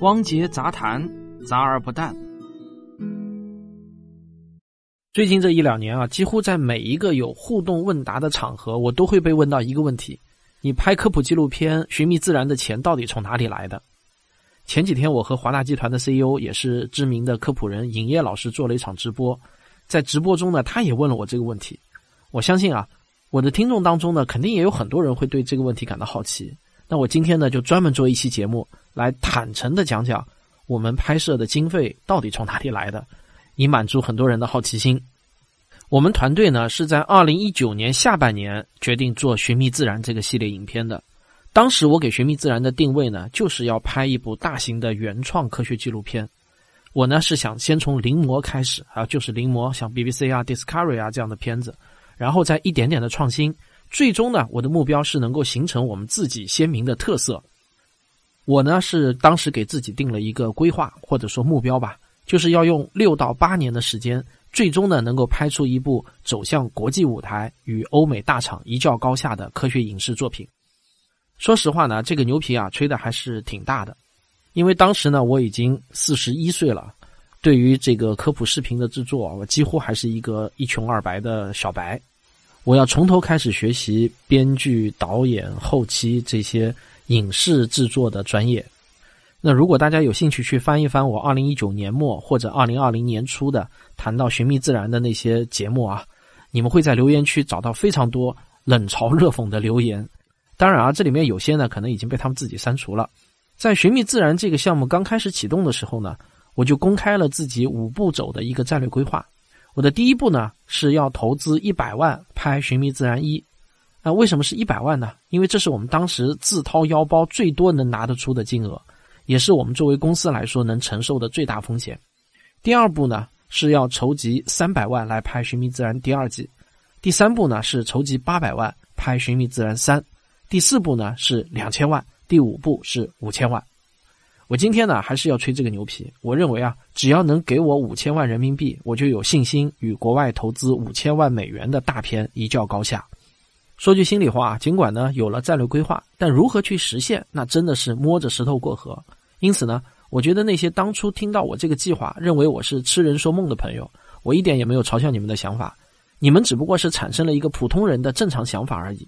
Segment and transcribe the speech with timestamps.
[0.00, 1.08] 汪杰杂谈，
[1.46, 2.14] 杂而不淡。
[5.12, 10.20] 最近这一两年啊，几乎在每一个有互动问答的场合，我都会被问到一个问题：
[10.60, 13.82] 你拍科普纪录片《寻觅自然》的钱到底从哪里来的？
[14.66, 19.40] 前几天我和华大集团的 CEO，也是知名的科普人尹烨老师做了一场直播，
[19.86, 21.80] 在直播中呢，他也问了我这个问题。
[22.30, 22.86] 我相信啊，
[23.30, 26.54] 我的听众当中呢，肯定也有很多人会对这个问题感到好奇。
[26.88, 30.26] 那我今天呢，就专门做一期节目，来坦诚的讲讲
[30.66, 33.06] 我们拍摄的经费到底从哪里来的，
[33.56, 35.00] 以满足很多人的好奇心。
[35.90, 41.02] 我们团队呢是在二零一九年下半年决定做《寻觅自然》这个系列影片的。
[41.52, 46.28] 当时我给《寻觅自然》的定位呢，就是要拍一部大型的原创科学纪录片。
[46.92, 51.74] 我呢是想先从临摹开始，啊，就是临摹像 BBC 啊、Discovery 啊这样的片子，
[52.16, 53.54] 然后再一点点的创新。
[53.90, 57.42] 最终呢，我的目标是能够形成我们自己鲜明的特色。
[58.44, 70.46] 我呢是当时给自己定了一个规划或者说目标吧，就是要用六到八年的时间，最终呢能够拍出一部走向国际舞台、与欧美大厂一较高下的科学影视作品。
[71.36, 73.96] 说实话呢，这个牛皮啊吹的还是挺大的，
[74.54, 76.94] 因为当时呢我已经四十一岁了，
[77.42, 82.00] 对于这个科普视频的制作，我几乎还是一个一穷二白的小白。
[82.68, 86.74] 我要从头开始学习编剧、导演、后期这些
[87.06, 88.62] 影视制作的专业。
[89.40, 93.66] 那如果大家有兴趣去翻一翻我二零一九年末或者二零二零年初的
[93.96, 96.04] 谈到《寻觅自然》的那些节目啊，
[96.50, 100.06] 你们会在留言区找到非常多冷嘲热讽的留言。
[100.58, 103.08] 当然啊，这里面有些呢可能已经被他们自己删除了。
[103.56, 106.18] 在《寻觅自然》这个项目刚开始启动的时候呢，
[106.54, 109.24] 我就公开了自己五步走的一个战略规划。
[109.78, 113.38] 我的第一步呢是要投资一百万拍《寻觅自然一》，
[114.02, 115.12] 那为什么是一百万呢？
[115.28, 118.82] 因为这是我们当时自掏腰包最多能拿得出的金额，
[119.26, 121.96] 也是我们作为公司来说能承受的最大风险。
[122.60, 126.50] 第二步呢是要筹集三百万来拍《寻觅自然》第二季，
[127.00, 130.00] 第三步呢是筹集八百万拍《寻觅自然三》，
[130.48, 133.62] 第四步呢是两千万，第五步是五千万。
[134.48, 136.10] 我今天呢，还是要吹这个牛皮。
[136.22, 143.06] 我认为啊，只要能给我五千万人民币，我就有信心与国外投资五千万美元的大片一较高下。
[143.76, 148.98] 说句心里话，尽管呢有了战略规划，但如何去实现，那真的是摸着石头过河。
[149.40, 153.88] 因此呢，我觉得那些当初听到我这个计划，认为我是痴人说梦的朋友，
[154.22, 155.76] 我一点也没有嘲笑你们的想法。
[156.18, 159.06] 你们只不过是产生了一个普通人的正常想法而已。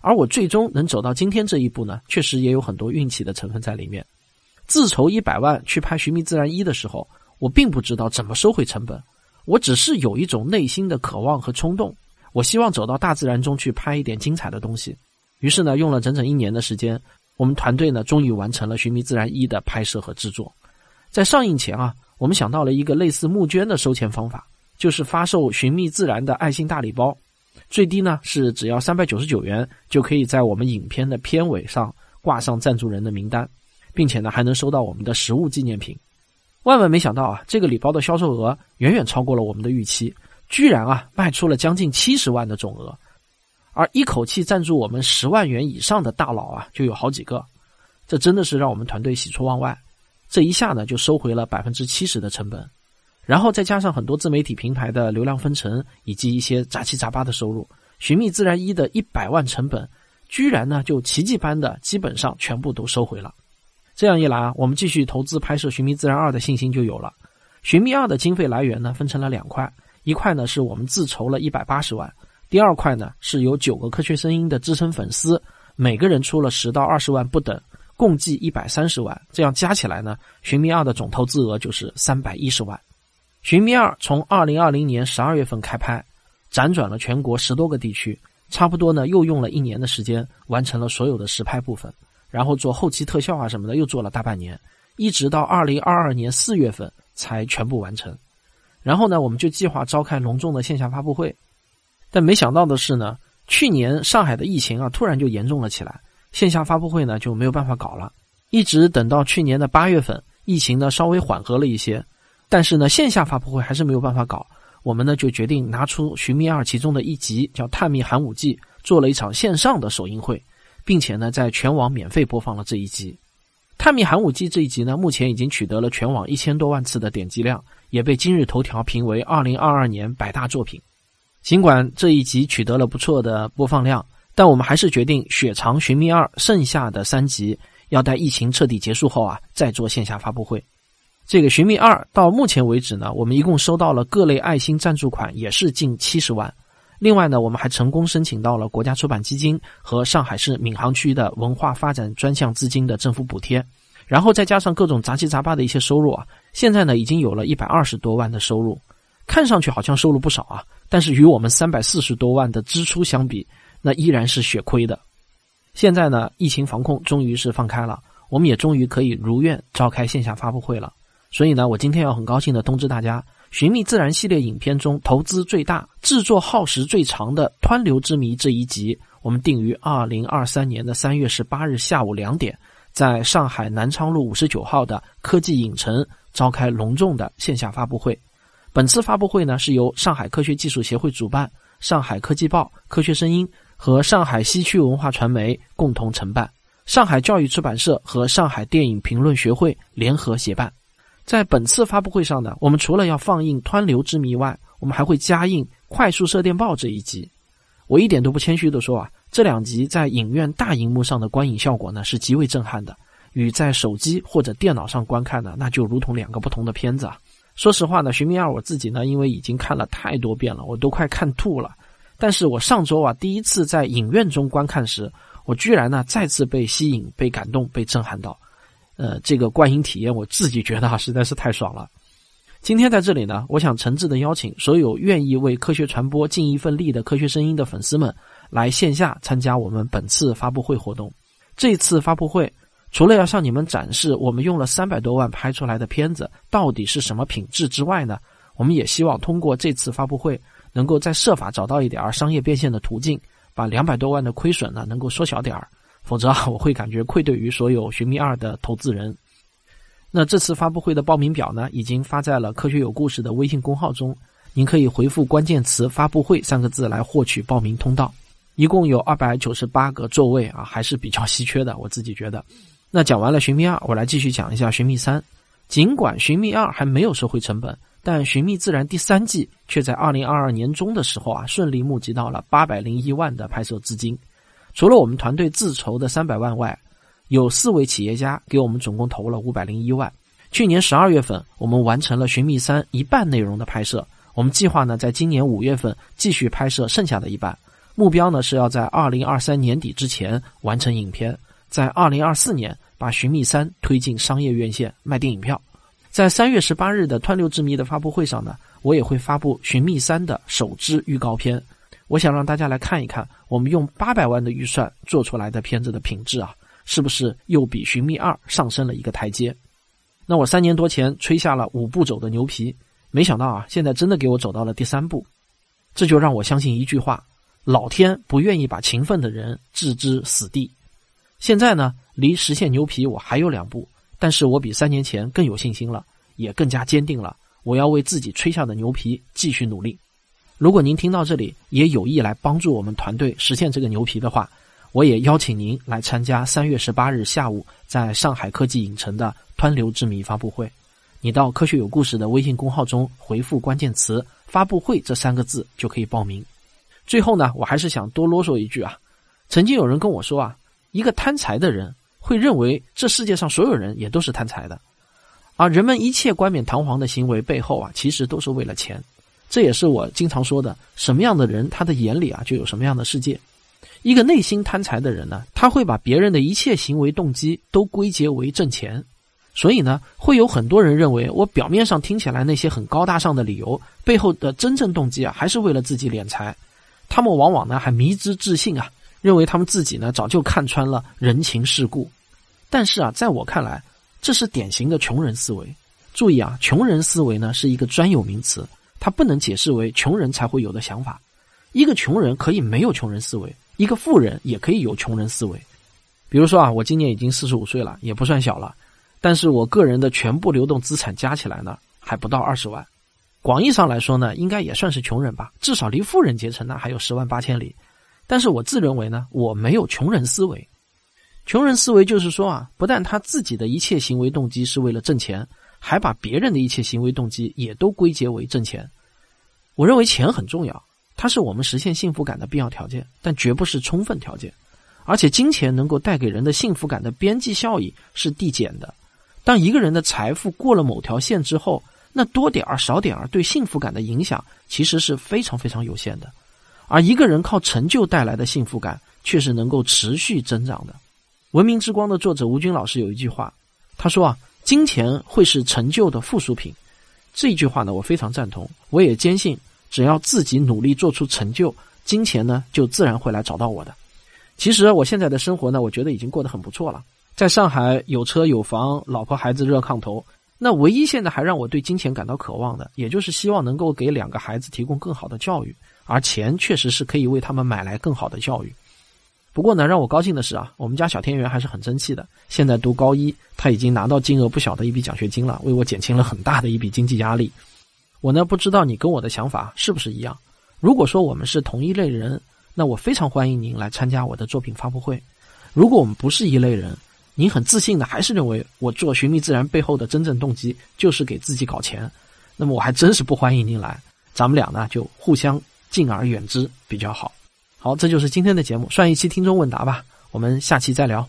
[0.00, 4.02] 而我最终能走到今天这一步呢，确实也有很多运气的成分在里面。
[4.70, 7.04] 自筹一百万去拍《寻觅自然一》的时候，
[7.40, 9.02] 我并不知道怎么收回成本，
[9.44, 11.92] 我只是有一种内心的渴望和冲动，
[12.32, 14.96] 我希望走到大自然中去拍一点精彩的东西。
[15.40, 16.96] 于是呢，用了整整一年的时间，
[17.36, 20.54] 我们团队呢终于完成了《寻觅自然一》的拍摄和制作。
[21.10, 24.46] 在上映前啊，我们想到了一个类似募捐的收钱方法，
[24.78, 27.12] 就是发售《寻觅自然》的爱心大礼包，
[27.70, 33.48] 最低呢是只要三百九十九元，就可以在我们影片的片尾上挂上赞助人的名单。
[34.00, 35.94] 并且呢，还能收到我们的实物纪念品。
[36.62, 40.14] 万万没想到啊，这个礼包的销售额远远超过了我们的预期，
[40.48, 42.98] 居然啊卖出了将近七十万的总额。
[43.74, 47.44] 而一口气赞助我们十万元以上的大佬啊，就有好几个。
[48.08, 49.76] 这真的是让我们团队喜出望外。
[50.30, 52.66] 这一下呢，就收回了百分之七十的成本，
[53.26, 57.68] 然后再加上很多自媒体平台的流量分成以及一些杂七杂八的收入，
[57.98, 59.86] 寻觅自然一的一百万成本，
[60.26, 63.34] 居然呢就奇迹般的基本上全部都收回了。
[64.00, 67.12] 这样一来啊，我们继续投资拍摄《寻觅自然二》的信心就有了。
[67.62, 69.70] 《寻觅二》的经费来源呢，分成了两块，
[70.04, 72.10] 一块呢是我们自筹了一百八十万，
[72.48, 75.42] 第二块呢是由九个科学声音的资深粉丝，
[75.76, 77.60] 每个人出了十到二十万不等，
[77.94, 79.20] 共计一百三十万。
[79.32, 82.74] 这样加起来呢，《寻觅二》的总投资额就是三百一十万。
[83.42, 86.02] 《寻觅二》从二零二零年十二月份开拍，
[86.50, 88.18] 辗转了全国十多个地区，
[88.48, 91.92] 差不多呢又用了一年的时间完成了所有的实拍部分。
[92.30, 94.58] 然后做后期特效啊什么的，又做了大半年，
[94.96, 98.16] 一直到二零二二年四月份才全部完成。
[98.82, 101.34] 然后呢，我们就计划召开隆重的线下发布会，
[102.10, 106.00] 但没想到的是呢，去年上海的疫情啊突然就严重了起来，
[106.32, 108.12] 线下发布会呢就没有办法搞了。
[108.50, 112.02] 一直等到去年的八月份，疫情呢稍微缓和了一些，
[112.48, 114.46] 但是呢线下发布会还是没有办法搞。
[114.82, 120.42] 我们呢就决定拿出《寻觅二》其中的一集叫《探秘寒武纪》，做了一场线上的首映会。
[120.90, 123.12] 并且呢，在全网免费播放了这一集
[123.78, 130.82] 《探秘寒武纪》这一集呢，目前已经取得了全网一千多万次的点击量，也被今日头条评为二零二二年百大作品。
[131.42, 134.04] 尽管这一集取得了不错的播放量，
[134.34, 137.56] 但我们还是决定雪藏《寻觅二》剩下的三集
[137.90, 140.60] 要待疫情彻底结束后啊，再做线下发布会。
[141.24, 146.52] 这个《寻觅二》到目前为止呢，我们一共收到了各类爱心赞助款，也是近七十万。
[147.00, 153.64] 另外呢，我们还成功申请到了国家出版基金和上海市闵行区的文化发展专项资金的政府补贴，
[154.06, 158.78] 然后再加上各种杂七杂八的一些收入啊，现在呢已经有了一百二十多万的收入，
[159.26, 163.46] 看上去好像收入不少啊，但是与我们三百四十多万的支出相比，
[163.80, 164.98] 那依然是血亏的。
[165.72, 167.98] 现在呢，疫情防控终于是放开了，
[168.28, 170.92] 我们也终于可以如愿召开线下发布会了。
[171.30, 173.20] 所以呢，我今天要很高兴的通知大家。
[173.50, 182.56] 《寻觅自然》系列影片中投资最大、制作耗时最长的《湍流之谜》这一集，我们定于二零二三年的三月十八日下午两点，
[182.92, 188.16] 在上海南昌路五十九号的科技影城召开隆重的线下发布会。
[188.72, 191.50] 本次发布会呢，是由上海科学技术协会主办，
[191.80, 196.48] 上海科技报、科学声音和上海西区文化传媒共同承办，
[196.86, 200.72] 上海教育出版社和上海电影评论学会联合协办。
[201.24, 207.30] 在本次发布会上呢，我们除了要放映《湍流之谜》外，我们还会加映《快速射电报》这一集。
[207.86, 212.96] 我一点都不谦虚的说啊，这两集在影院大荧幕上的观影效果呢是极为震撼的，
[213.32, 217.18] 与在手机或者电脑上观看呢，那就如同两个不同的片子啊。
[217.56, 221.72] 说实话呢，《寻觅二》我自己呢，因为已经看了太多遍了，我都快看吐了。
[222.16, 225.10] 但是我上周啊，第一次在影院中观看时，
[225.44, 228.38] 我居然呢再次被吸引、被感动、被震撼到。
[229.00, 231.88] 呃，这个观影体验我自己觉得啊，实在是太爽了。
[232.60, 238.14] 今天在这里呢，我想诚挚的邀请所有愿意为科学传播尽一份力的科学声音的粉丝们，
[238.50, 241.10] 来线下参加我们本次发布会活动。
[241.56, 242.52] 这次发布会
[242.90, 248.18] 除了要向你们展示我们用了三百多万拍出来的片子到底是什么品质之外呢，
[248.54, 250.38] 我们也希望通过这次发布会，
[250.74, 253.18] 能够再设法找到一点商业变现的途径，
[253.54, 255.66] 把两百多万的亏损呢能够缩小点儿。
[256.02, 259.16] 否则啊，我会感觉愧对于所有《寻觅二》的投资人。
[260.10, 264.16] 那这次发布会的报名表呢，已经发在了“科学有故事”的微信公号中，
[264.54, 268.12] 您可以回复关键词“发布会”三个字来获取报名通道。
[268.56, 272.44] 一共有二百九十八个座位啊，还是比较稀缺的，我自己觉得。
[272.90, 275.20] 那讲完了《寻觅二》，我来继续讲一下《寻觅三》。
[275.68, 284.18] 尽管《寻觅二》还没有收回成本，但《寻觅自然》第三季却在二零二二年中的时候啊，顺利募集到了八百零一万的拍摄资金。
[284.74, 286.78] 除了我们团队自筹的三百万外，
[287.28, 290.12] 有四位企业家给我们总共投了五百零一万。
[290.50, 294.06] 去年十二月份，我们完成了《寻觅三》一半内容的拍摄。
[294.34, 297.56] 我们计划呢，在今年五月份继续拍摄剩下的一半。
[297.94, 301.36] 目标呢，是要在二零二三年底之前完成影片，
[301.68, 305.60] 在二零二四年把《寻觅三》推进商业院线卖电影票。
[306.10, 311.62] 在三月十八日的《湍流之谜》的发布会上呢，我也会发布《寻觅三》的首支预告片。
[312.08, 316.54] 我想让大家来看一看，我们用八百万的预算做出来的片子的品质啊，
[316.84, 319.52] 是不是又比《寻觅二》上升了一个台阶？
[320.24, 322.72] 那我三年多前吹下了五步走的牛皮，
[323.10, 325.26] 没想到啊，现在真的给我走到了第三步，
[325.96, 327.20] 这就让我相信一句话：
[327.64, 330.70] 老天不愿意把勤奋的人置之死地。
[331.40, 333.88] 现在呢，离实现牛皮我还有两步，
[334.20, 336.06] 但是我比三年前更有信心了，
[336.36, 339.98] 也更加坚定了，我要为自己吹下的牛皮继续努力。
[340.60, 344.46] 如果您听到这里也有意来帮助我们团队实现这个牛皮的话，
[344.92, 350.70] 我也邀请您来参加三月十八日下午在上海科技影城的《湍流之谜》发布会。
[351.22, 356.44] 你到“科学有故事”的微信公号中回复关键词“发布会”这三个字就可以报名。
[357.06, 358.98] 最后呢，我还是想多啰嗦一句啊，
[359.48, 360.54] 曾经有人跟我说啊，
[360.90, 364.78] 一个贪财的人会认为这世界上所有人也都是贪财的，
[365.56, 369.02] 而人们一切冠冕堂皇的行为背后啊，其实都是为了钱。
[369.50, 373.38] 这也是我经常说的，什么样的人，他的眼里啊就有什么样的世界。
[374.02, 379.04] 一个内心贪财的人呢，他会把别人的一切行为动机都归结为挣钱，
[379.54, 386.56] 所以呢，会有很多人认为，我表面上听起来那些很高大上的理由，背后的真正动机啊，还是为了自己敛财。
[387.08, 388.88] 他们往往呢还迷之自信啊，
[389.20, 392.08] 认为他们自己呢早就看穿了人情世故。
[392.70, 393.82] 但是啊，在我看来，
[394.22, 395.66] 这是典型的穷人思维。
[396.14, 398.64] 注意啊，穷人思维呢是一个专有名词。
[399.00, 401.20] 它不能解释为穷人才会有的想法。
[401.72, 405.60] 一个穷人可以没有穷人思维，一个富人也可以有穷人思维。
[406.28, 408.74] 比如说啊，我今年已经四十五岁了，也不算小了，
[409.20, 412.86] 但是我个人的全部流动资产加起来呢，还不到二十万。
[413.42, 417.74] 广义上来说呢，应该也算是穷人吧，至少离富人阶层呢还有十万八千里。
[418.26, 420.68] 但是我自认为呢，我没有穷人思维。
[421.46, 425.46] 穷人思维就是说啊，不但他自己的一切行为动机是为了挣钱。
[425.80, 428.88] 还把别人的一切行为动机也都归结为挣钱。
[429.74, 430.80] 我认为钱很重要，
[431.16, 434.52] 它是我们实现幸福感的必要条件，但绝不是充分条件。
[435.04, 438.94] 而且金钱能够带给人的幸福感的边际效益是递减的。
[439.42, 441.82] 当一个人的财富过了某条线之后，
[442.12, 446.30] 那多点儿少点儿对幸福感的影响其实是非常非常有限的。
[446.88, 450.92] 而一个人靠成就带来的幸福感却是能够持续增长的。
[451.52, 453.52] 《文明之光》的作者吴军老师有一句话，
[453.96, 454.36] 他说啊，
[454.70, 456.72] 金钱会是成就的附属品。
[457.34, 458.70] 这句话呢，我非常赞同。
[458.90, 459.58] 我也坚信，
[459.90, 461.74] 只要自己努力做出成就，
[462.04, 463.92] 金钱呢就自然会来找到我的。
[464.56, 467.02] 其实我现在的生活呢，我觉得已经过得很不错了。
[467.34, 470.24] 在上海有车有房，老婆孩子热炕头。
[470.56, 475.74] 那唯一现在还让我对金钱感到渴望的，也就是希望能够给两个孩子提供更好的教育，
[476.04, 478.72] 而钱确实是可以为他们买来更好的教育。
[479.52, 487.50] 不过呢，让我高兴的是啊，我们家小天元还是很争气的，现在读高一，他已经拿到金额不小的一笔奖学金了，为我减轻了很大的一笔经济压力。
[488.20, 490.38] 我呢，不知道你跟我的想法是不是一样？
[490.78, 492.40] 如果说我们是同一类人，
[492.74, 495.20] 那我非常欢迎您来参加我的作品发布会。
[495.74, 496.96] 如果我们不是一类人，
[497.34, 502.08] 您很自信的，还是认为我做寻觅自然背后的真正动机就是给自己搞钱，
[502.56, 504.00] 那么我还真是不欢迎您来，
[504.32, 507.32] 咱们俩呢就互相敬而远之比较好。
[507.82, 511.26] 好，这就是今天的节目，算一期听众问答吧，我们下期再聊。